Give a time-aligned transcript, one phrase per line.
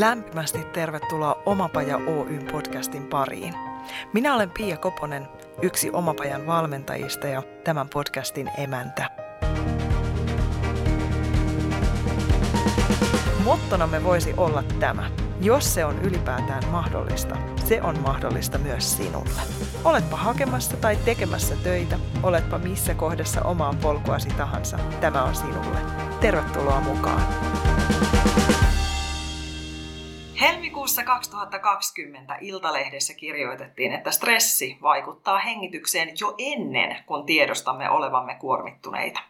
[0.00, 3.54] Lämpimästi tervetuloa Omapaja Oyn podcastin pariin.
[4.12, 5.28] Minä olen Pia Koponen,
[5.62, 9.10] yksi Omapajan valmentajista ja tämän podcastin emäntä.
[13.44, 15.10] Mottonamme voisi olla tämä.
[15.40, 19.40] Jos se on ylipäätään mahdollista, se on mahdollista myös sinulle.
[19.84, 25.78] Oletpa hakemassa tai tekemässä töitä, oletpa missä kohdassa omaa polkuasi tahansa, tämä on sinulle.
[26.20, 27.49] Tervetuloa mukaan!
[31.00, 39.20] Helmikuussa 2020 Iltalehdessä kirjoitettiin, että stressi vaikuttaa hengitykseen jo ennen kuin tiedostamme olevamme kuormittuneita.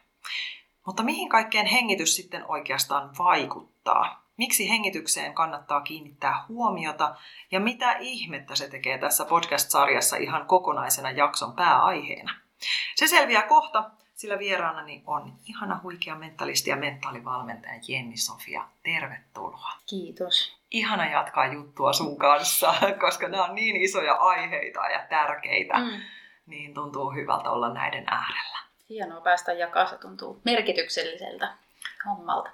[0.85, 4.23] Mutta mihin kaikkeen hengitys sitten oikeastaan vaikuttaa?
[4.37, 7.15] Miksi hengitykseen kannattaa kiinnittää huomiota
[7.51, 12.35] ja mitä ihmettä se tekee tässä podcast-sarjassa ihan kokonaisena jakson pääaiheena?
[12.95, 18.67] Se selviää kohta, sillä vieraanani on ihana huikea mentalisti ja mentaalivalmentaja Jenni Sofia.
[18.83, 19.71] Tervetuloa.
[19.85, 20.60] Kiitos.
[20.71, 22.73] Ihana jatkaa juttua sun kanssa,
[23.05, 26.01] koska nämä on niin isoja aiheita ja tärkeitä, mm.
[26.45, 28.59] niin tuntuu hyvältä olla näiden äärellä.
[28.89, 31.53] Hienoa päästä jakaa, se tuntuu merkitykselliseltä
[32.05, 32.49] hommalta.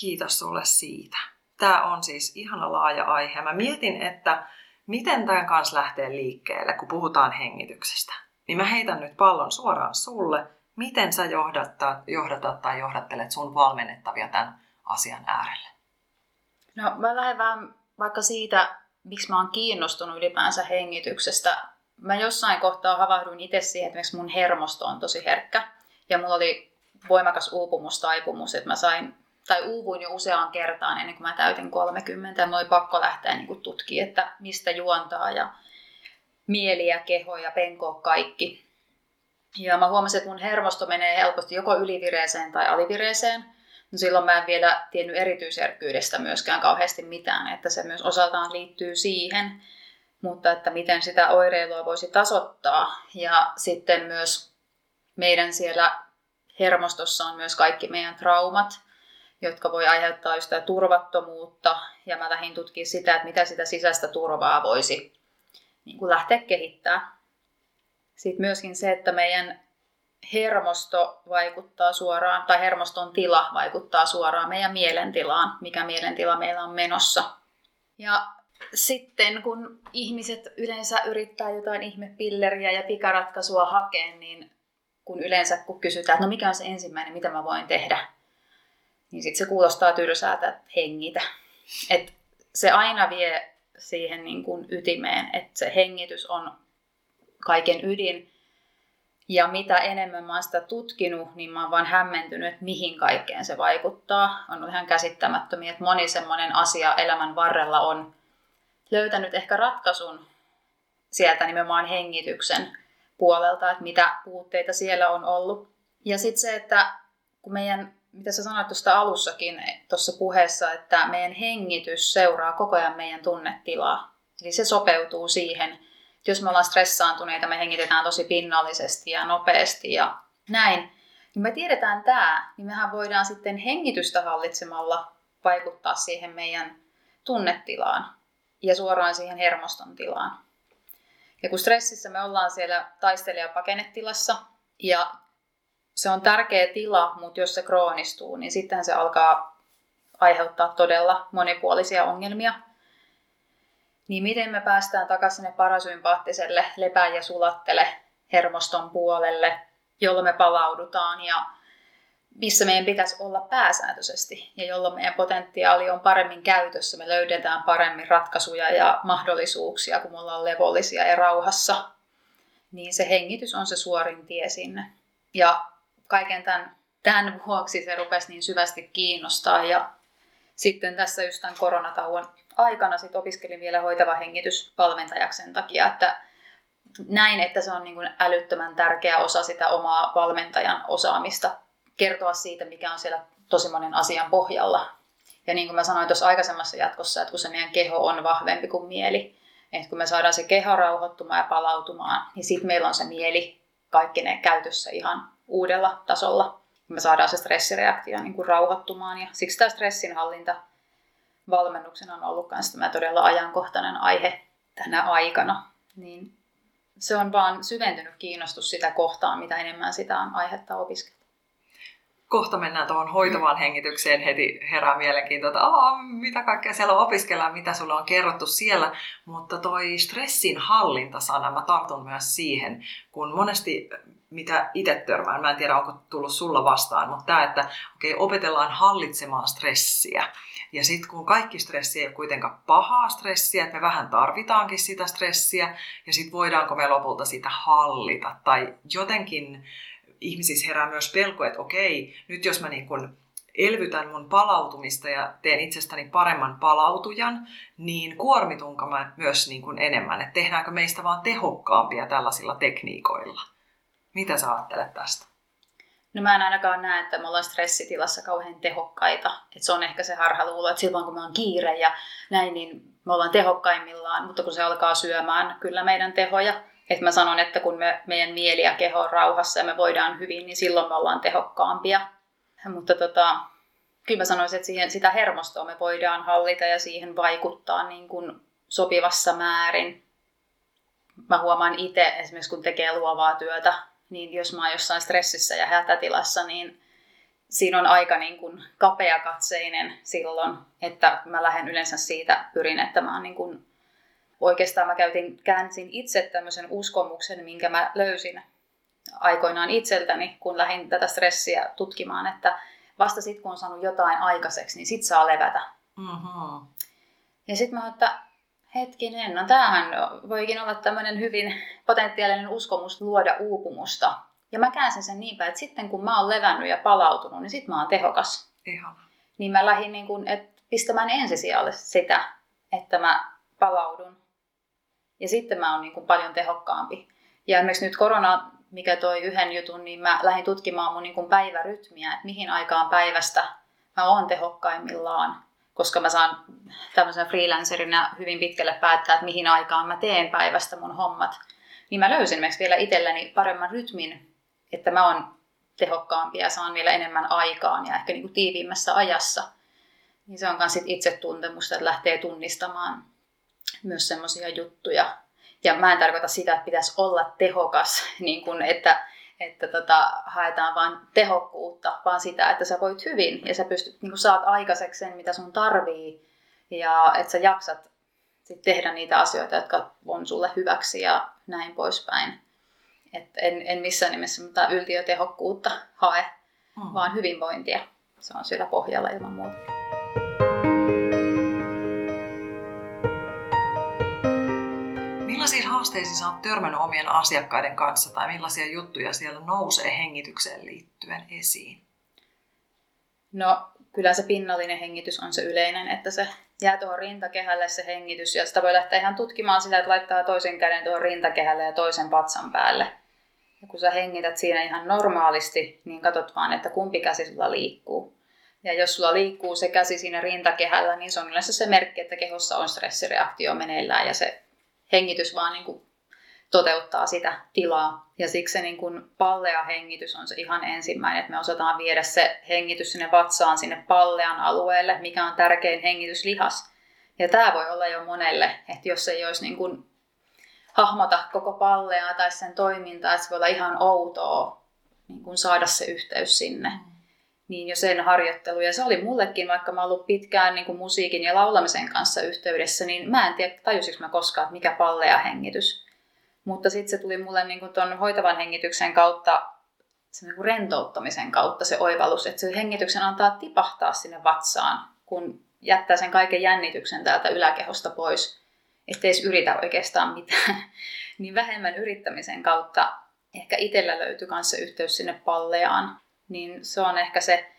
[0.00, 1.16] Kiitos sulle siitä.
[1.58, 3.42] Tämä on siis ihana laaja aihe.
[3.42, 4.46] Mä mietin, että
[4.86, 8.12] miten tämän kanssa lähtee liikkeelle, kun puhutaan hengityksestä.
[8.48, 10.46] Niin mä heitän nyt pallon suoraan sulle
[10.76, 15.68] Miten sä johdatat, johdatat tai johdattelet sun valmennettavia tämän asian äärelle?
[16.76, 21.56] No mä lähden vähän vaikka siitä, miksi mä oon kiinnostunut ylipäänsä hengityksestä.
[21.96, 25.68] Mä jossain kohtaa havahduin itse siihen, että mun hermosto on tosi herkkä.
[26.08, 26.78] Ja mulla oli
[27.08, 29.14] voimakas uupumustaipumus, että mä sain,
[29.48, 32.42] tai uuvuin jo useaan kertaan ennen kuin mä täytin 30.
[32.42, 35.52] Ja mä oli pakko lähteä niin tutkimaan, että mistä juontaa ja
[36.46, 38.72] mieli ja keho ja penko kaikki.
[39.58, 43.44] Ja mä huomasin, että mun hermosto menee helposti joko ylivireeseen tai alivireeseen.
[43.92, 48.96] No silloin mä en vielä tiennyt erityisherkkyydestä myöskään kauheasti mitään, että se myös osaltaan liittyy
[48.96, 49.62] siihen,
[50.22, 53.06] mutta että miten sitä oireilua voisi tasoittaa.
[53.14, 54.52] Ja sitten myös
[55.16, 55.98] meidän siellä
[56.60, 58.80] hermostossa on myös kaikki meidän traumat,
[59.42, 61.78] jotka voi aiheuttaa sitä turvattomuutta.
[62.06, 65.12] Ja mä lähdin tutkimaan sitä, että mitä sitä sisäistä turvaa voisi
[65.84, 67.12] niin kuin lähteä kehittämään.
[68.16, 69.60] Sitten myöskin se, että meidän
[70.32, 77.24] hermosto vaikuttaa suoraan, tai hermoston tila vaikuttaa suoraan meidän mielentilaan, mikä mielentila meillä on menossa.
[77.98, 78.26] Ja
[78.74, 84.50] sitten kun ihmiset yleensä yrittää jotain ihmepilleriä ja pikaratkaisua hakea, niin
[85.04, 88.08] kun yleensä kun kysytään, että no mikä on se ensimmäinen, mitä mä voin tehdä,
[89.10, 91.20] niin sitten se kuulostaa tylsältä, että hengitä.
[91.90, 92.12] Et
[92.54, 96.52] se aina vie siihen niin kuin ytimeen, että se hengitys on
[97.46, 98.31] kaiken ydin.
[99.28, 103.44] Ja mitä enemmän mä oon sitä tutkinut, niin mä oon vaan hämmentynyt, että mihin kaikkeen
[103.44, 104.44] se vaikuttaa.
[104.48, 108.14] On ihan käsittämättömiä, että moni semmoinen asia elämän varrella on
[108.90, 110.26] löytänyt ehkä ratkaisun
[111.10, 112.78] sieltä nimenomaan hengityksen
[113.18, 115.68] puolelta, että mitä puutteita siellä on ollut.
[116.04, 116.94] Ja sitten se, että
[117.42, 122.96] kun meidän, mitä sä sanoit tuosta alussakin tuossa puheessa, että meidän hengitys seuraa koko ajan
[122.96, 124.14] meidän tunnetilaa.
[124.42, 125.78] Eli se sopeutuu siihen,
[126.26, 130.18] jos me ollaan stressaantuneita, me hengitetään tosi pinnallisesti ja nopeasti ja
[130.48, 130.80] näin,
[131.34, 135.12] niin me tiedetään tämä, niin mehän voidaan sitten hengitystä hallitsemalla
[135.44, 136.76] vaikuttaa siihen meidän
[137.24, 138.14] tunnetilaan
[138.62, 140.38] ja suoraan siihen hermoston tilaan.
[141.42, 144.36] Ja kun stressissä me ollaan siellä taistelija-pakenetilassa
[144.78, 145.14] ja
[145.94, 149.62] se on tärkeä tila, mutta jos se kroonistuu, niin sitten se alkaa
[150.20, 152.54] aiheuttaa todella monipuolisia ongelmia–
[154.12, 157.88] niin miten me päästään takaisin parasympaattiselle lepää ja sulattele
[158.32, 159.60] hermoston puolelle,
[160.00, 161.34] jolloin me palaudutaan ja
[162.34, 168.08] missä meidän pitäisi olla pääsääntöisesti ja jolloin meidän potentiaali on paremmin käytössä, me löydetään paremmin
[168.08, 171.90] ratkaisuja ja mahdollisuuksia, kun me ollaan levollisia ja rauhassa,
[172.72, 174.92] niin se hengitys on se suorin tie sinne.
[175.34, 175.64] Ja
[176.06, 179.64] kaiken tämän, tämän vuoksi se rupesi niin syvästi kiinnostaa.
[179.64, 179.90] Ja
[180.56, 186.20] sitten tässä just tämän koronatauon aikana sit opiskelin vielä hoitava hengitysvalmentajaksi sen takia, että
[187.08, 191.50] näin, että se on niin kuin älyttömän tärkeä osa sitä omaa valmentajan osaamista,
[191.96, 194.90] kertoa siitä, mikä on siellä tosi monen asian pohjalla.
[195.46, 198.68] Ja niin kuin mä sanoin tuossa aikaisemmassa jatkossa, että kun se meidän keho on vahvempi
[198.68, 199.38] kuin mieli,
[199.72, 203.62] että kun me saadaan se keho rauhoittumaan ja palautumaan, niin sitten meillä on se mieli
[203.90, 206.60] kaikki ne käytössä ihan uudella tasolla.
[206.88, 210.56] Me saadaan se stressireaktio niin kuin rauhoittumaan ja siksi tämä stressinhallinta
[211.50, 216.32] valmennuksena on ollut myös tämä todella ajankohtainen aihe tänä aikana, niin
[216.98, 221.22] se on vaan syventynyt kiinnostus sitä kohtaan, mitä enemmän sitä on aihetta opiskella.
[222.28, 225.60] kohta mennään tuohon hoitavaan hengitykseen, heti herää mielenkiintoa, että
[226.02, 228.96] mitä kaikkea siellä opiskellaan, mitä sulla on kerrottu siellä.
[229.24, 233.90] Mutta toi stressin hallintasana, mä tartun myös siihen, kun monesti
[234.32, 238.72] mitä itse törmään, mä en tiedä onko tullut sulla vastaan, mutta tämä, että okay, opetellaan
[238.72, 240.28] hallitsemaan stressiä.
[240.72, 245.06] Ja sitten kun kaikki stressi ei ole kuitenkaan pahaa stressiä, että me vähän tarvitaankin sitä
[245.06, 245.76] stressiä,
[246.06, 249.64] ja sitten voidaanko me lopulta sitä hallita, tai jotenkin
[250.20, 253.16] ihmisissä herää myös pelko, että okei, nyt jos mä niin kun
[253.58, 260.20] elvytän mun palautumista ja teen itsestäni paremman palautujan, niin kuormitunko mä myös niin kuin enemmän,
[260.20, 263.51] että tehdäänkö meistä vaan tehokkaampia tällaisilla tekniikoilla?
[264.14, 265.26] Mitä sä ajattelet tästä?
[266.14, 269.30] No mä en ainakaan näe, että me ollaan stressitilassa kauhean tehokkaita.
[269.56, 271.92] Että se on ehkä se harhaluulo, että silloin kun me on kiire ja
[272.30, 274.26] näin, niin me ollaan tehokkaimmillaan.
[274.26, 278.34] Mutta kun se alkaa syömään kyllä meidän tehoja, että mä sanon, että kun me, meidän
[278.34, 282.00] mieli ja keho on rauhassa ja me voidaan hyvin, niin silloin me ollaan tehokkaampia.
[282.64, 283.36] Mutta tota,
[284.06, 288.40] kyllä mä sanoisin, että siihen, sitä hermostoa me voidaan hallita ja siihen vaikuttaa niin kuin
[288.68, 290.06] sopivassa määrin.
[291.28, 293.74] Mä huomaan itse esimerkiksi kun tekee luovaa työtä,
[294.12, 296.82] niin jos mä oon jossain stressissä ja hätätilassa, niin
[297.50, 303.14] siinä on aika niin kuin kapeakatseinen silloin, että mä lähden yleensä siitä, pyrin, että mä
[303.14, 303.66] oon niin kuin
[304.40, 308.42] oikeastaan mä käytin, käänsin itse tämmöisen uskomuksen, minkä mä löysin
[309.20, 312.58] aikoinaan itseltäni, kun lähdin tätä stressiä tutkimaan, että
[312.98, 315.62] vasta sitten kun on saanut jotain aikaiseksi, niin sit saa levätä.
[315.96, 316.66] Mm-hmm.
[317.48, 318.18] Ja sitten mä että
[318.74, 319.90] hetkinen, no tämähän
[320.28, 321.54] voikin olla tämmöinen hyvin
[321.86, 324.18] potentiaalinen uskomus luoda uupumusta.
[324.52, 327.50] Ja mä käänsin sen niin päin, että sitten kun mä oon levännyt ja palautunut, niin
[327.50, 328.52] sitten mä oon tehokas.
[328.66, 328.96] Ihan.
[329.38, 332.24] Niin mä lähdin niin kun, et pistämään ensisijalle sitä,
[332.72, 334.16] että mä palaudun
[335.20, 337.08] ja sitten mä oon niin kuin paljon tehokkaampi.
[337.46, 341.28] Ja esimerkiksi nyt korona, mikä toi yhden jutun, niin mä lähdin tutkimaan mun niin kuin
[341.28, 343.44] päivärytmiä, että mihin aikaan päivästä
[343.96, 345.44] mä oon tehokkaimmillaan.
[345.74, 346.44] Koska mä saan
[346.94, 351.38] tämmöisen freelancerina hyvin pitkälle päättää, että mihin aikaan mä teen päivästä mun hommat.
[351.90, 354.34] Niin mä löysin esimerkiksi vielä itselleni paremman rytmin,
[354.72, 355.34] että mä oon
[355.76, 359.42] tehokkaampi ja saan vielä enemmän aikaan ja ehkä niin kuin tiiviimmässä ajassa.
[360.26, 363.04] Niin se on myös itsetuntemusta, että lähtee tunnistamaan
[363.82, 365.16] myös semmoisia juttuja.
[365.64, 369.06] Ja mä en tarkoita sitä, että pitäisi olla tehokas, niin kun, että,
[369.40, 374.10] että tota, haetaan vain tehokkuutta, vaan sitä, että sä voit hyvin ja sä pystyt, niin
[374.10, 376.28] kun saat aikaiseksi sen, mitä sun tarvii
[376.70, 377.78] ja että sä jaksat
[378.44, 382.40] sit tehdä niitä asioita, jotka on sulle hyväksi ja näin poispäin.
[383.12, 386.24] Et en, en missään nimessä mitään yltiötehokkuutta hae,
[386.76, 386.94] mm.
[386.94, 387.80] vaan hyvinvointia.
[388.20, 389.81] Se on siellä pohjalla ilman muuta.
[395.82, 401.82] Haasteisiin sä oot törmännyt omien asiakkaiden kanssa tai millaisia juttuja siellä nousee hengitykseen liittyen esiin?
[403.32, 406.28] No kyllä se pinnallinen hengitys on se yleinen, että se
[406.60, 410.58] jää tuohon rintakehälle se hengitys ja sitä voi lähteä ihan tutkimaan sitä, että laittaa toisen
[410.58, 412.86] käden tuohon rintakehälle ja toisen patsan päälle.
[413.62, 418.18] Ja kun sä hengität siinä ihan normaalisti, niin katsot vaan, että kumpi käsi sulla liikkuu.
[418.64, 422.16] Ja jos sulla liikkuu se käsi siinä rintakehällä, niin se on yleensä se merkki, että
[422.16, 424.42] kehossa on stressireaktio meneillään ja se
[424.92, 425.86] hengitys vaan niin kuin
[426.50, 428.12] toteuttaa sitä tilaa.
[428.18, 432.02] Ja siksi se niin kuin pallea hengitys on se ihan ensimmäinen, että me osataan viedä
[432.02, 436.72] se hengitys sinne vatsaan, sinne pallean alueelle, mikä on tärkein hengityslihas.
[437.18, 439.90] Ja tämä voi olla jo monelle, että jos ei olisi niin kuin
[440.72, 444.62] hahmota koko palleaa tai sen toimintaa, että se voi olla ihan outoa
[445.08, 446.68] niin kuin saada se yhteys sinne.
[446.68, 446.91] Mm
[447.52, 448.60] niin jo sen harjoittelu.
[448.60, 452.86] Ja se oli mullekin, vaikka mä ollut pitkään niin kuin musiikin ja laulamisen kanssa yhteydessä,
[452.86, 455.86] niin mä en tiedä, tajusinko mä koskaan, että mikä pallea hengitys.
[456.44, 459.46] Mutta sitten se tuli mulle niin kuin ton hoitavan hengityksen kautta,
[460.10, 465.44] se niin kuin rentouttamisen kautta se oivallus, että se hengityksen antaa tipahtaa sinne vatsaan, kun
[465.60, 468.40] jättää sen kaiken jännityksen täältä yläkehosta pois,
[468.88, 470.56] ettei edes yritä oikeastaan mitään.
[471.18, 472.92] niin vähemmän yrittämisen kautta
[473.34, 476.02] ehkä itsellä löytyi kanssa yhteys sinne palleaan
[476.32, 477.52] niin se on ehkä se,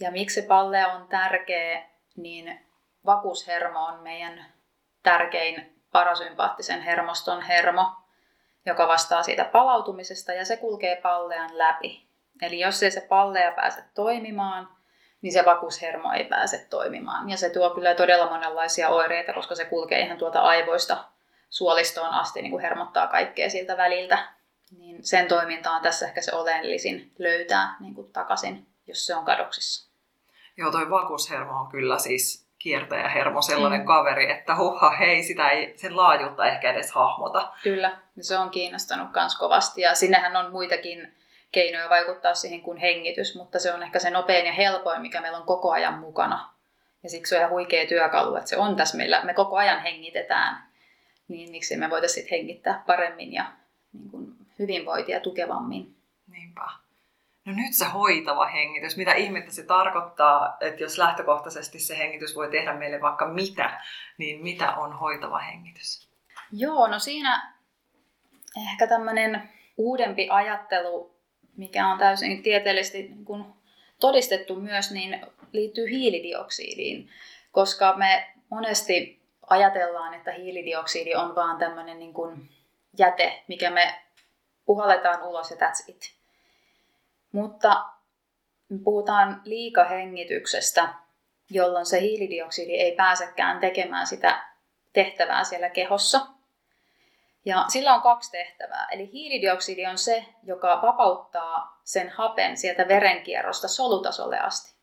[0.00, 1.82] ja miksi se pallea on tärkeä,
[2.16, 2.60] niin
[3.06, 4.46] vakuushermo on meidän
[5.02, 7.92] tärkein parasympaattisen hermoston hermo,
[8.66, 12.08] joka vastaa siitä palautumisesta ja se kulkee pallean läpi.
[12.42, 14.68] Eli jos ei se pallea pääse toimimaan,
[15.22, 17.30] niin se vakuushermo ei pääse toimimaan.
[17.30, 21.04] Ja se tuo kyllä todella monenlaisia oireita, koska se kulkee ihan tuolta aivoista
[21.50, 24.18] suolistoon asti, niin kuin hermottaa kaikkea siltä väliltä
[24.98, 29.24] niin sen toiminta on tässä ehkä se oleellisin löytää niin kuin takaisin, jos se on
[29.24, 29.90] kadoksissa.
[30.56, 33.86] Joo, toi vakuushermo on kyllä siis kiertäjähermo sellainen mm.
[33.86, 37.52] kaveri, että huha, hei, sitä ei sen laajuutta ehkä edes hahmota.
[37.62, 41.14] Kyllä, se on kiinnostanut myös kovasti ja sinnehän on muitakin
[41.52, 45.38] keinoja vaikuttaa siihen kuin hengitys, mutta se on ehkä se nopein ja helpoin, mikä meillä
[45.38, 46.50] on koko ajan mukana.
[47.02, 49.24] Ja siksi se on ihan huikea työkalu, että se on tässä meillä.
[49.24, 50.64] Me koko ajan hengitetään,
[51.28, 53.44] niin miksi me voitaisiin hengittää paremmin ja
[53.92, 55.96] niin kuin hyvinvointia tukevammin.
[56.26, 56.68] Niinpä.
[57.44, 62.50] No nyt se hoitava hengitys, mitä ihmettä se tarkoittaa, että jos lähtökohtaisesti se hengitys voi
[62.50, 63.80] tehdä meille vaikka mitä,
[64.18, 66.08] niin mitä on hoitava hengitys?
[66.52, 67.52] Joo, no siinä
[68.56, 71.16] ehkä tämmöinen uudempi ajattelu,
[71.56, 73.44] mikä on täysin tieteellisesti niin kuin
[74.00, 77.10] todistettu myös, niin liittyy hiilidioksidiin,
[77.52, 82.48] koska me monesti ajatellaan, että hiilidioksidi on vaan tämmöinen niin kuin
[82.98, 84.07] jäte, mikä me
[84.68, 86.14] puhalletaan ulos ja that's it.
[87.32, 87.84] Mutta
[88.84, 90.88] puhutaan liikahengityksestä,
[91.50, 94.44] jolloin se hiilidioksidi ei pääsekään tekemään sitä
[94.92, 96.26] tehtävää siellä kehossa.
[97.44, 98.88] Ja sillä on kaksi tehtävää.
[98.90, 104.74] Eli hiilidioksidi on se, joka vapauttaa sen hapen sieltä verenkierrosta solutasolle asti.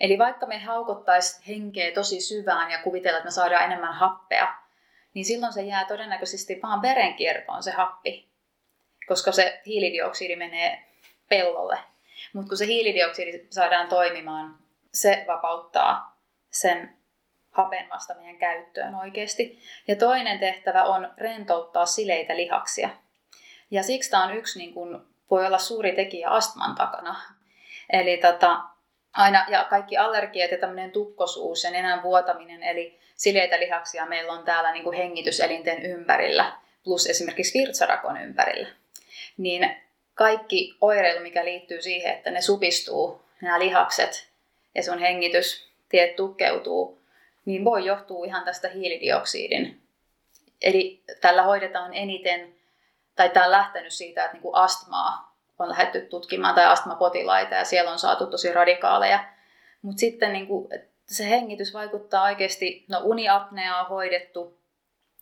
[0.00, 4.54] Eli vaikka me haukottaisiin henkeä tosi syvään ja kuvitella, että me saadaan enemmän happea,
[5.14, 8.29] niin silloin se jää todennäköisesti vaan verenkiertoon se happi,
[9.10, 10.84] koska se hiilidioksidi menee
[11.28, 11.78] pellolle.
[12.32, 14.58] Mutta kun se hiilidioksidi saadaan toimimaan,
[14.94, 16.96] se vapauttaa sen
[17.50, 19.58] hapen vasta meidän käyttöön oikeasti.
[19.88, 22.90] Ja toinen tehtävä on rentouttaa sileitä lihaksia.
[23.70, 27.20] Ja siksi tämä on yksi, niin kun, voi olla suuri tekijä astman takana.
[27.92, 28.60] Eli tota,
[29.12, 34.44] aina, ja kaikki allergiat ja tämmöinen tukkosuus ja nenän vuotaminen, eli sileitä lihaksia meillä on
[34.44, 36.52] täällä niin kuin hengityselinten ympärillä,
[36.84, 38.79] plus esimerkiksi virtsarakon ympärillä.
[39.40, 39.76] Niin
[40.14, 44.28] kaikki oireilu, mikä liittyy siihen, että ne supistuu, nämä lihakset,
[44.74, 46.98] ja sun hengitystiet tukkeutuu,
[47.44, 49.80] niin voi johtua ihan tästä hiilidioksidin.
[50.62, 52.54] Eli tällä hoidetaan eniten,
[53.16, 57.64] tai tämä on lähtenyt siitä, että niin kuin astmaa on lähdetty tutkimaan, tai astmapotilaita, ja
[57.64, 59.24] siellä on saatu tosi radikaaleja.
[59.82, 60.68] Mutta sitten niin kuin,
[61.06, 64.59] se hengitys vaikuttaa oikeasti, no uniapnea on hoidettu,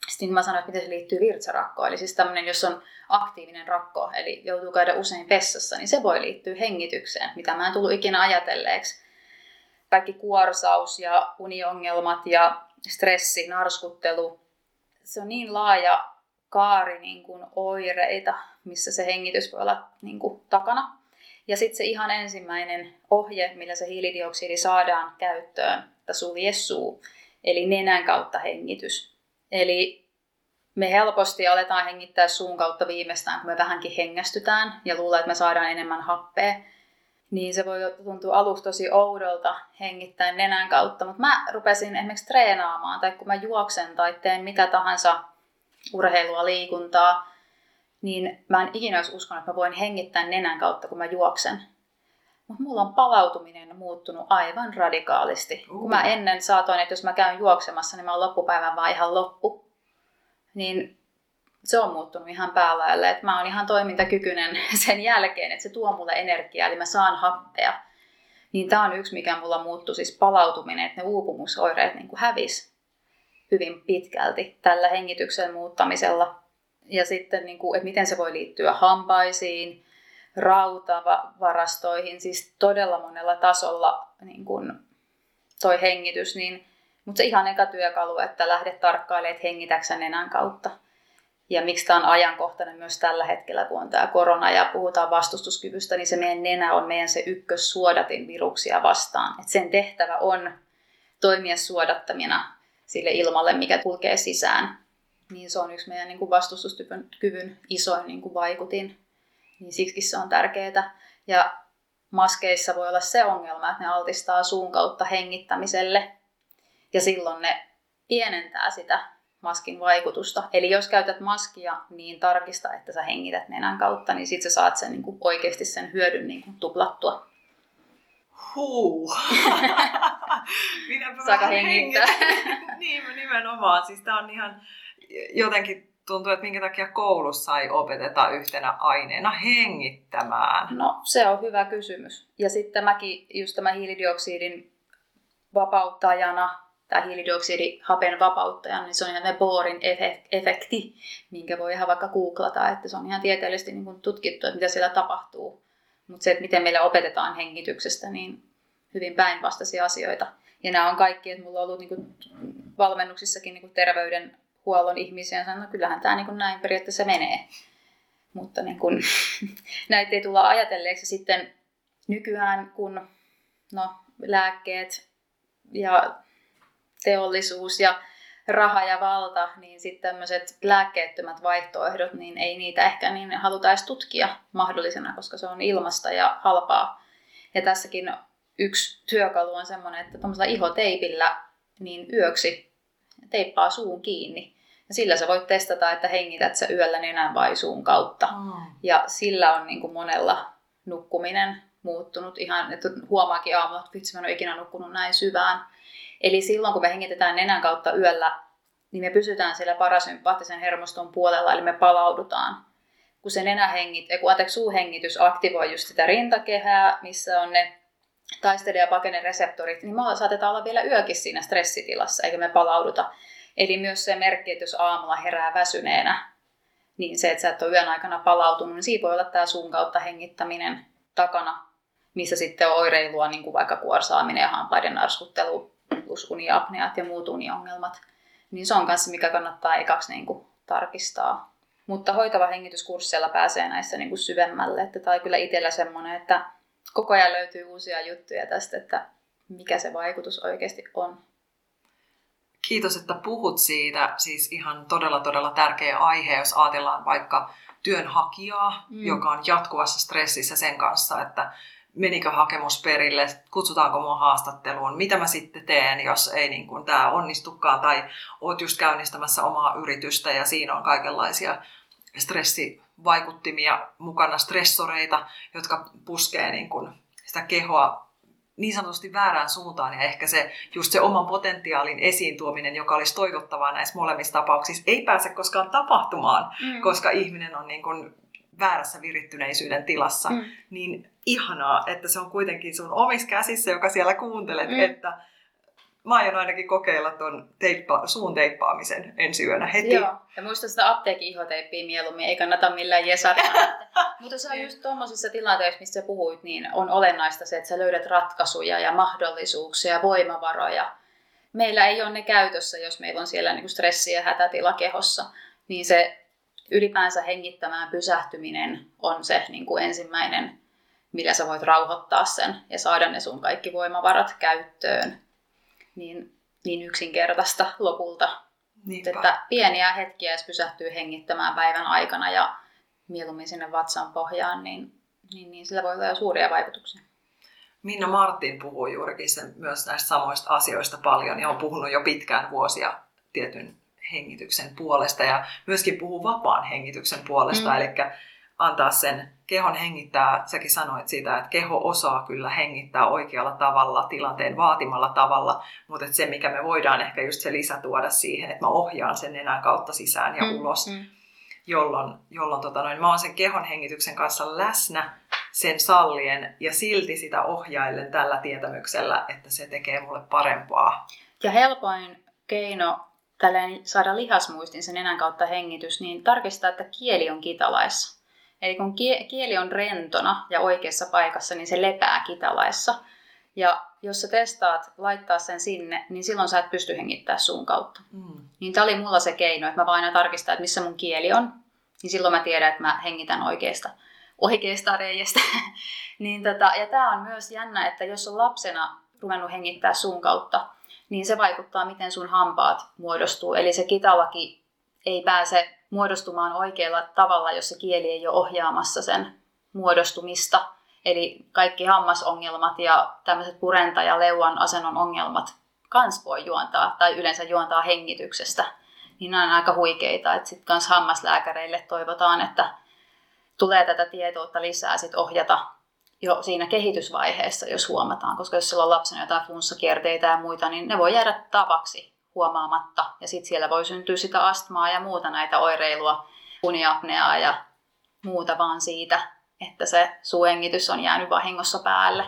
[0.09, 4.11] sitten mä sanoin, että miten se liittyy virtsarakkoon, eli siis tämmöinen, jos on aktiivinen rakko,
[4.17, 8.23] eli joutuu käydä usein vessassa, niin se voi liittyä hengitykseen, mitä mä en tullut ikinä
[8.23, 9.05] ajatelleeksi.
[9.91, 14.41] Kaikki kuorsaus ja uniongelmat ja stressi, narskuttelu,
[15.05, 16.05] se on niin laaja
[16.49, 20.99] kaari niin kuin oireita, missä se hengitys voi olla niin kuin takana.
[21.49, 27.03] Ja sitten se ihan ensimmäinen ohje, millä se hiilidioksidi saadaan käyttöön, että sulje suu,
[27.45, 29.18] eli nenän kautta hengitys.
[29.53, 30.09] Eli
[30.75, 35.35] me helposti aletaan hengittää suun kautta viimeistään, kun me vähänkin hengästytään ja luulee, että me
[35.35, 36.55] saadaan enemmän happea.
[37.31, 43.01] Niin se voi tuntua alusta tosi oudolta hengittää nenän kautta, mutta mä rupesin esimerkiksi treenaamaan,
[43.01, 45.21] tai kun mä juoksen tai teen mitä tahansa
[45.93, 47.33] urheilua, liikuntaa,
[48.03, 51.63] niin mä en ikinä olisi uskonut, että mä voin hengittää nenän kautta, kun mä juoksen.
[52.49, 55.67] Mutta mulla on palautuminen muuttunut aivan radikaalisti.
[55.71, 55.81] Uh.
[55.81, 59.15] Kun mä ennen saatoin, että jos mä käyn juoksemassa, niin mä oon loppupäivän vaan ihan
[59.15, 59.71] loppu.
[60.55, 60.99] Niin
[61.65, 63.11] se on muuttunut ihan päälaille.
[63.11, 67.17] Että mä oon ihan toimintakykyinen sen jälkeen, että se tuo mulle energiaa, eli mä saan
[67.17, 67.73] happea.
[68.53, 72.75] Niin tämä on yksi, mikä mulla muuttui, siis palautuminen, että ne uupumusoireet niin kuin hävis
[73.51, 76.43] hyvin pitkälti tällä hengityksen muuttamisella.
[76.85, 79.85] Ja sitten, niin kuin, että miten se voi liittyä hampaisiin,
[80.39, 84.73] rautavarastoihin, siis todella monella tasolla niin kuin
[85.61, 86.67] toi hengitys, niin,
[87.05, 90.71] mutta se ihan eka työkalu, että lähdet tarkkailemaan, että hengitäksä nenän kautta.
[91.51, 95.97] Ja miksi tämä on ajankohtainen myös tällä hetkellä, kun on tämä korona ja puhutaan vastustuskyvystä,
[95.97, 99.41] niin se meidän nenä on meidän se ykkössuodatin viruksia vastaan.
[99.41, 100.53] Et sen tehtävä on
[101.21, 104.79] toimia suodattamina sille ilmalle, mikä kulkee sisään.
[105.33, 108.99] Niin se on yksi meidän niin kuin vastustuskyvyn isoin niin kuin vaikutin
[109.61, 111.01] niin siksi se on tärkeää.
[111.27, 111.57] Ja
[112.11, 116.13] maskeissa voi olla se ongelma, että ne altistaa suun kautta hengittämiselle
[116.93, 117.67] ja silloin ne
[118.09, 119.09] pienentää sitä
[119.41, 120.49] maskin vaikutusta.
[120.53, 124.77] Eli jos käytät maskia, niin tarkista, että sä hengität nenän kautta, niin sit sä saat
[124.77, 127.29] sen niin kuin oikeasti sen hyödyn niin kuin tuplattua.
[128.55, 129.13] Huu.
[130.89, 132.07] Minäpä Saaka hengittää.
[132.77, 133.87] niin, nimenomaan.
[133.87, 134.61] Siis tää on ihan
[135.35, 140.79] jotenkin tuntuu, että minkä takia koulussa ei opeteta yhtenä aineena hengittämään?
[140.79, 142.29] No, se on hyvä kysymys.
[142.39, 144.73] Ja sitten mäkin just tämä hiilidioksidin
[145.55, 149.81] vapauttajana, tai hiilidioksidihapen vapauttajana, niin se on ihan ne Borin
[150.33, 150.95] efekti,
[151.31, 154.89] minkä voi ihan vaikka googlata, että se on ihan tieteellisesti niin tutkittu, että mitä siellä
[154.89, 155.63] tapahtuu.
[156.07, 158.43] Mutta se, että miten meillä opetetaan hengityksestä, niin
[158.95, 160.27] hyvin päinvastaisia asioita.
[160.63, 162.17] Ja nämä on kaikki, että mulla on ollut niin
[162.79, 164.37] valmennuksissakin niin terveyden
[164.67, 167.49] huollon ihmisiä ja sanoi, että no kyllähän tämä niin näin periaatteessa menee.
[168.35, 169.01] mutta niin kun,
[169.89, 171.07] näitä ei tulla ajatelleeksi.
[171.07, 171.53] Sitten
[172.09, 173.09] nykyään, kun
[173.73, 175.09] no, lääkkeet
[175.73, 176.15] ja
[177.05, 178.03] teollisuus ja
[178.49, 183.83] raha ja valta, niin sitten tämmöiset lääkkeettömät vaihtoehdot, niin ei niitä ehkä niin haluta edes
[183.83, 187.05] tutkia mahdollisena, koska se on ilmasta ja halpaa.
[187.55, 188.13] Ja tässäkin
[188.59, 191.37] yksi työkalu on semmoinen, että tuommoisella ihoteipillä
[191.79, 192.68] niin yöksi
[193.31, 194.55] teippaa suun kiinni.
[194.89, 198.27] Ja sillä sä voit testata, että hengität sä yöllä nenän vai suun kautta.
[198.27, 198.53] Mm.
[198.83, 200.47] Ja sillä on niin kuin monella
[200.87, 205.67] nukkuminen muuttunut ihan, että huomaakin aamulla, että vitsi mä en ole ikinä nukkunut näin syvään.
[206.21, 208.41] Eli silloin kun me hengitetään nenän kautta yöllä,
[208.91, 212.65] niin me pysytään siellä parasympaattisen hermoston puolella, eli me palaudutaan.
[213.23, 217.79] Kun se nenähengit, kun anteeksi, suuhengitys aktivoi just sitä rintakehää, missä on ne
[218.41, 223.11] taistelija- ja reseptorit, niin me saatetaan olla vielä yökin siinä stressitilassa, eikä me palauduta.
[223.57, 226.29] Eli myös se merkki, että jos aamulla herää väsyneenä,
[226.97, 229.71] niin se, että sä et ole yön aikana palautunut, niin siinä voi olla tämä suun
[229.71, 231.67] kautta hengittäminen takana,
[232.15, 237.29] missä sitten on oireilua, niin kuin vaikka kuorsaaminen ja hampaiden narskuttelu, plus uniapneat ja muut
[237.29, 238.01] uniongelmat.
[238.51, 241.55] Niin se on kanssa, mikä kannattaa ekaksi niin kuin tarkistaa.
[241.87, 244.83] Mutta hoitava hengityskursseilla pääsee näissä niin kuin syvemmälle.
[244.83, 246.45] Että tämä on kyllä itsellä semmoinen, että
[246.93, 249.07] koko ajan löytyy uusia juttuja tästä, että
[249.49, 251.19] mikä se vaikutus oikeasti on.
[252.69, 254.15] Kiitos, että puhut siitä.
[254.17, 259.07] Siis ihan todella, todella tärkeä aihe, jos ajatellaan vaikka työnhakijaa, mm.
[259.07, 261.53] joka on jatkuvassa stressissä sen kanssa, että
[261.95, 267.11] menikö hakemus perille, kutsutaanko mua haastatteluun, mitä mä sitten teen, jos ei niin kuin tämä
[267.11, 268.05] onnistukaan, tai
[268.41, 271.63] oot just käynnistämässä omaa yritystä ja siinä on kaikenlaisia
[272.99, 276.93] stressivaikuttimia mukana, stressoreita, jotka puskee niin kuin
[277.25, 278.09] sitä kehoa
[278.57, 283.15] niin sanotusti väärään suuntaan ja ehkä se just se oman potentiaalin esiin tuominen, joka olisi
[283.15, 286.81] toivottavaa näissä molemmissa tapauksissa, ei pääse koskaan tapahtumaan, mm.
[286.81, 288.15] koska ihminen on niin kuin
[288.59, 290.45] väärässä virittyneisyyden tilassa, mm.
[290.71, 294.81] niin ihanaa, että se on kuitenkin sun omissa käsissä, joka siellä kuuntelet, mm.
[294.81, 295.19] että
[296.09, 299.95] mä aion ainakin kokeilla tuon teippa, suun teippaamisen ensi yönä heti.
[299.95, 303.79] Joo, ja muista sitä apteekin ihoteippiä mieluummin, ei kannata millään jesarina.
[304.21, 307.79] Mutta se on just tuommoisissa tilanteissa, mistä sä puhuit, niin on olennaista se, että sä
[307.79, 310.93] löydät ratkaisuja ja mahdollisuuksia ja voimavaroja.
[311.53, 315.25] Meillä ei ole ne käytössä, jos meillä on siellä niin stressi ja hätätila kehossa.
[315.69, 316.19] Niin se
[316.71, 320.59] ylipäänsä hengittämään pysähtyminen on se niin kuin ensimmäinen,
[321.13, 325.28] millä sä voit rauhoittaa sen ja saada ne sun kaikki voimavarat käyttöön.
[325.99, 328.43] Niin, niin yksinkertaista lopulta.
[328.87, 329.11] Niinpä.
[329.11, 332.57] Että pieniä hetkiä, jos pysähtyy hengittämään päivän aikana ja
[333.09, 334.93] mieluummin sinne vatsan pohjaan, niin,
[335.35, 337.03] niin, niin sillä voi olla jo suuria vaikutuksia.
[337.83, 342.51] Minna Martin puhuu juurikin sen, myös näistä samoista asioista paljon ja on puhunut jo pitkään
[342.51, 342.99] vuosia
[343.33, 343.77] tietyn
[344.13, 347.77] hengityksen puolesta ja myöskin puhuu vapaan hengityksen puolesta, mm.
[347.77, 347.89] eli
[348.59, 354.57] antaa sen kehon hengittää, säkin sanoit siitä, että keho osaa kyllä hengittää oikealla tavalla, tilanteen
[354.57, 358.65] vaatimalla tavalla, mutta että se, mikä me voidaan ehkä just se lisä tuoda siihen, että
[358.65, 360.61] mä ohjaan sen nenän kautta sisään ja mm.
[360.61, 361.05] ulos, mm.
[361.67, 365.19] jolloin, jolloin tota noin, mä oon sen kehon hengityksen kanssa läsnä
[365.53, 371.07] sen sallien ja silti sitä ohjailen tällä tietämyksellä, että se tekee mulle parempaa.
[371.43, 373.01] Ja helpoin keino
[373.39, 378.18] tälleen saada lihasmuistin sen nenän kautta hengitys, niin tarkistaa, että kieli on kitalaissa.
[378.63, 378.95] Eli kun
[379.29, 382.95] kieli on rentona ja oikeassa paikassa, niin se lepää kitalaissa.
[383.57, 388.01] Ja jos sä testaat laittaa sen sinne, niin silloin sä et pysty hengittämään suun kautta.
[388.13, 388.49] Mm.
[388.61, 391.53] Niin tämä oli mulla se keino, että mä vain tarkistaa, että missä mun kieli on.
[392.03, 393.91] Niin silloin mä tiedän, että mä hengitän oikeasta,
[394.39, 395.41] oikeasta reiästä.
[396.19, 400.67] niin tota, ja tämä on myös jännä, että jos on lapsena ruvennut hengittää suun kautta,
[401.09, 403.55] niin se vaikuttaa, miten sun hampaat muodostuu.
[403.55, 404.63] Eli se kitalaki
[405.07, 410.69] ei pääse muodostumaan oikealla tavalla, jos se kieli ei ole ohjaamassa sen muodostumista.
[411.05, 415.55] Eli kaikki hammasongelmat ja tämmöiset purenta- ja leuan asennon ongelmat
[415.89, 418.65] kans voi juontaa, tai yleensä juontaa hengityksestä.
[419.21, 422.75] Niin on aika huikeita, että sitten kans hammaslääkäreille toivotaan, että
[423.59, 425.67] tulee tätä tietoutta lisää sit ohjata
[426.23, 430.89] jo siinä kehitysvaiheessa, jos huomataan, koska jos sillä on lapsena jotain flunssakierteitä ja muita, niin
[430.89, 433.05] ne voi jäädä tavaksi huomaamatta.
[433.21, 436.29] Ja sitten siellä voi syntyä sitä astmaa ja muuta näitä oireilua,
[436.63, 437.65] uniapneaa ja
[438.25, 439.21] muuta vaan siitä,
[439.69, 442.25] että se suuhengitys on jäänyt vahingossa päälle.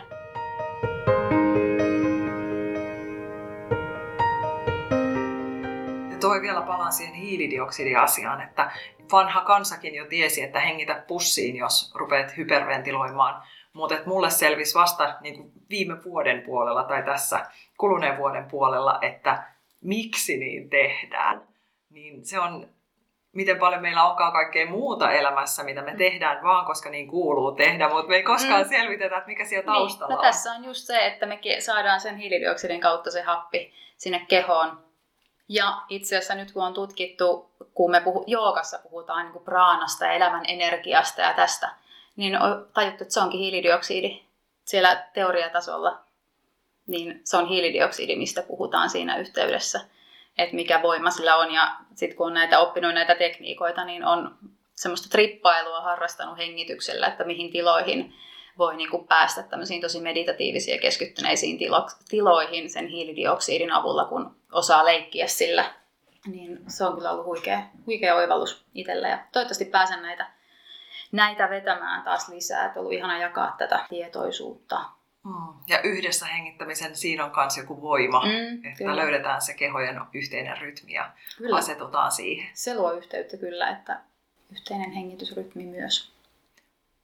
[6.11, 8.71] Ja toi vielä palaan siihen hiilidioksidiasiaan, että
[9.11, 13.43] vanha kansakin jo tiesi, että hengitä pussiin, jos rupeat hyperventiloimaan
[13.73, 17.45] mutta mulle selvisi vasta niin viime vuoden puolella tai tässä
[17.77, 19.43] kuluneen vuoden puolella, että
[19.81, 21.47] miksi niin tehdään.
[21.89, 22.69] Niin se on
[23.31, 25.97] miten paljon meillä onkaan kaikkea muuta elämässä, mitä me mm.
[25.97, 28.69] tehdään vaan, koska niin kuuluu tehdä, mutta me ei koskaan mm.
[28.69, 30.15] selvitetä, että mikä siellä taustalla niin.
[30.15, 30.25] no, on.
[30.25, 34.83] tässä on just se, että me saadaan sen hiilidioksidin kautta se happi sinne kehoon.
[35.49, 40.05] Ja itse asiassa nyt kun on tutkittu, kun me puhu, joogassa puhutaan niin kuin praanasta
[40.05, 41.69] ja elämän energiasta ja tästä,
[42.15, 44.23] niin on tajuttu, että se onkin hiilidioksidi
[44.63, 45.99] siellä teoriatasolla.
[46.91, 49.79] Niin se on hiilidioksidi, mistä puhutaan siinä yhteydessä
[50.37, 51.53] että mikä voima sillä on.
[51.53, 54.37] Ja sitten kun on näitä oppinut näitä tekniikoita, niin on
[54.75, 58.13] semmoista trippailua harrastanut hengityksellä, että mihin tiloihin
[58.57, 64.35] voi niin kuin päästä tämmöisiin tosi meditatiivisiin ja keskittyneisiin tilo- tiloihin sen hiilidioksidin avulla, kun
[64.51, 65.73] osaa leikkiä sillä.
[66.27, 70.31] Niin se on kyllä ollut huikea, huikea oivallus itsellä ja toivottavasti pääsen näitä,
[71.11, 74.81] näitä vetämään taas lisää, että on ollut ihana jakaa tätä tietoisuutta
[75.23, 75.53] Mm.
[75.67, 78.95] Ja yhdessä hengittämisen siinä on myös joku voima, mm, että kyllä.
[78.95, 81.55] löydetään se kehojen yhteinen rytmi ja kyllä.
[81.55, 82.49] asetutaan siihen.
[82.53, 83.99] Se luo yhteyttä kyllä, että
[84.51, 86.11] yhteinen hengitysrytmi myös.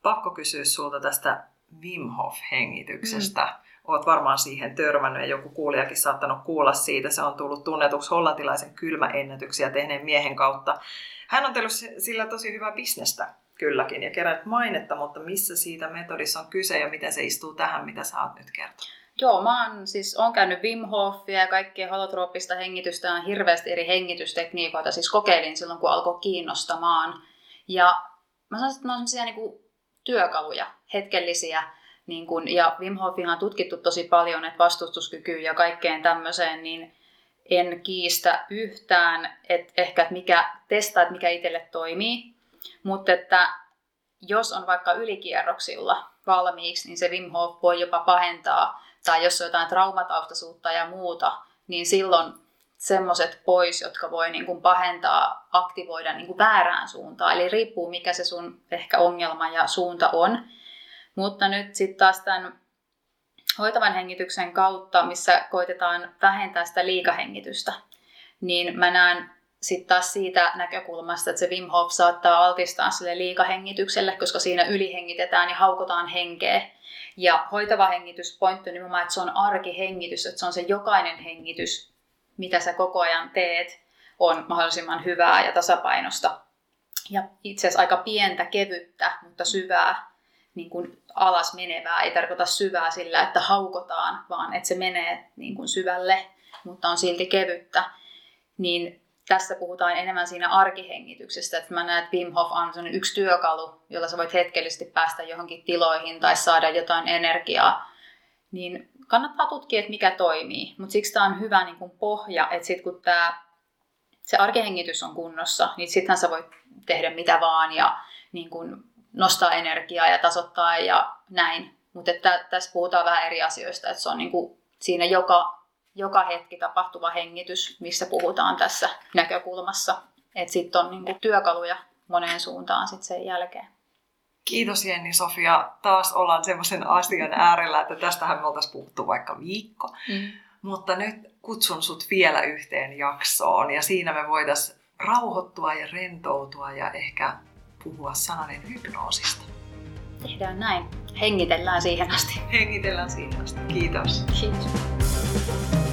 [0.02, 1.44] Pakko kysyä sulta tästä
[1.82, 3.46] Wim Hof-hengityksestä.
[3.46, 3.68] Mm.
[3.84, 7.10] Olet varmaan siihen törmännyt ja joku kuulijakin saattanut kuulla siitä.
[7.10, 10.80] Se on tullut tunnetuksi hollantilaisen kylmäennätyksiä tehneen miehen kautta.
[11.28, 16.40] Hän on tehnyt sillä tosi hyvää bisnestä kylläkin ja kerännyt mainetta, mutta missä siitä metodissa
[16.40, 18.98] on kyse ja miten se istuu tähän, mitä sä oot nyt kertonut?
[19.22, 23.88] Joo, mä oon siis on käynyt Wim Hofia ja kaikkea holotrooppista hengitystä on hirveästi eri
[23.88, 27.22] hengitystekniikoita, siis kokeilin silloin, kun alkoi kiinnostamaan.
[27.68, 28.02] Ja
[28.50, 29.60] mä sanoisin, että ne on sellaisia niin
[30.04, 31.64] työkaluja, hetkellisiä,
[32.08, 36.96] niin kun, ja Wim Hofihan on tutkittu tosi paljon, että vastustuskyky ja kaikkeen tämmöiseen, niin
[37.50, 42.37] en kiistä yhtään, että ehkä että mikä, testaa, että mikä itselle toimii.
[42.84, 43.50] Mutta että
[44.22, 49.48] jos on vaikka ylikierroksilla valmiiksi, niin se Wim Hof voi jopa pahentaa, tai jos on
[49.48, 52.34] jotain traumataustaisuutta ja muuta, niin silloin
[52.78, 57.34] semmoiset pois, jotka voi niin kuin pahentaa, aktivoida niin kuin väärään suuntaan.
[57.34, 60.40] Eli riippuu mikä se sun ehkä ongelma ja suunta on.
[61.16, 62.60] Mutta nyt sitten taas tämän
[63.60, 67.74] hoitavan hengityksen kautta, missä koitetaan vähentää sitä liikahengitystä,
[68.42, 69.37] niin mä näen
[69.68, 75.50] sitten taas siitä näkökulmasta, että se Wim Hof saattaa altistaa sille liikahengitykselle, koska siinä ylihengitetään
[75.50, 76.70] ja haukotaan henkeä.
[77.18, 81.94] Ja hoitava hengitys pointti nimenomaan, että se on arkihengitys, että se on se jokainen hengitys,
[82.38, 83.80] mitä sä koko ajan teet,
[84.20, 86.42] on mahdollisimman hyvää ja tasapainosta.
[87.10, 90.12] Ja itse asiassa aika pientä, kevyttä, mutta syvää,
[90.56, 92.02] niin kuin alas menevää.
[92.02, 96.26] Ei tarkoita syvää sillä, että haukotaan, vaan että se menee niin kuin syvälle,
[96.64, 97.84] mutta on silti kevyttä.
[98.58, 103.82] Niin tässä puhutaan enemmän siinä arkihengityksestä, että mä näen, että Wim Hof on yksi työkalu,
[103.90, 107.92] jolla sä voit hetkellisesti päästä johonkin tiloihin tai saada jotain energiaa,
[108.52, 110.76] niin kannattaa tutkia, että mikä toimii.
[110.78, 113.44] Mutta siksi tämä on hyvä niin kuin pohja, että sitten kun tää,
[114.22, 116.46] se arkihengitys on kunnossa, niin sittenhän sä voit
[116.86, 117.98] tehdä mitä vaan ja
[118.32, 118.76] niin kuin
[119.14, 121.78] nostaa energiaa ja tasoittaa ja näin.
[121.94, 122.12] Mutta
[122.50, 125.57] tässä puhutaan vähän eri asioista, että se on niin kuin siinä joka
[125.98, 130.02] joka hetki tapahtuva hengitys, missä puhutaan tässä näkökulmassa.
[130.36, 133.68] Että sitten on niinku työkaluja moneen suuntaan sit sen jälkeen.
[134.46, 135.72] Kiitos Jenni Sofia.
[135.82, 139.88] Taas ollaan semmoisen asian äärellä, että tästähän me oltaisiin puhuttu vaikka viikko.
[140.10, 140.32] Mm.
[140.62, 146.92] Mutta nyt kutsun sut vielä yhteen jaksoon ja siinä me voitaisiin rauhoittua ja rentoutua ja
[146.92, 147.34] ehkä
[147.84, 149.46] puhua sananen hypnoosista.
[150.22, 150.86] Tehdään näin.
[151.22, 152.42] Hengitellään siihen asti.
[152.52, 153.60] Hengitellään siihen asti.
[153.68, 154.26] Kiitos.
[154.40, 155.87] Kiitos.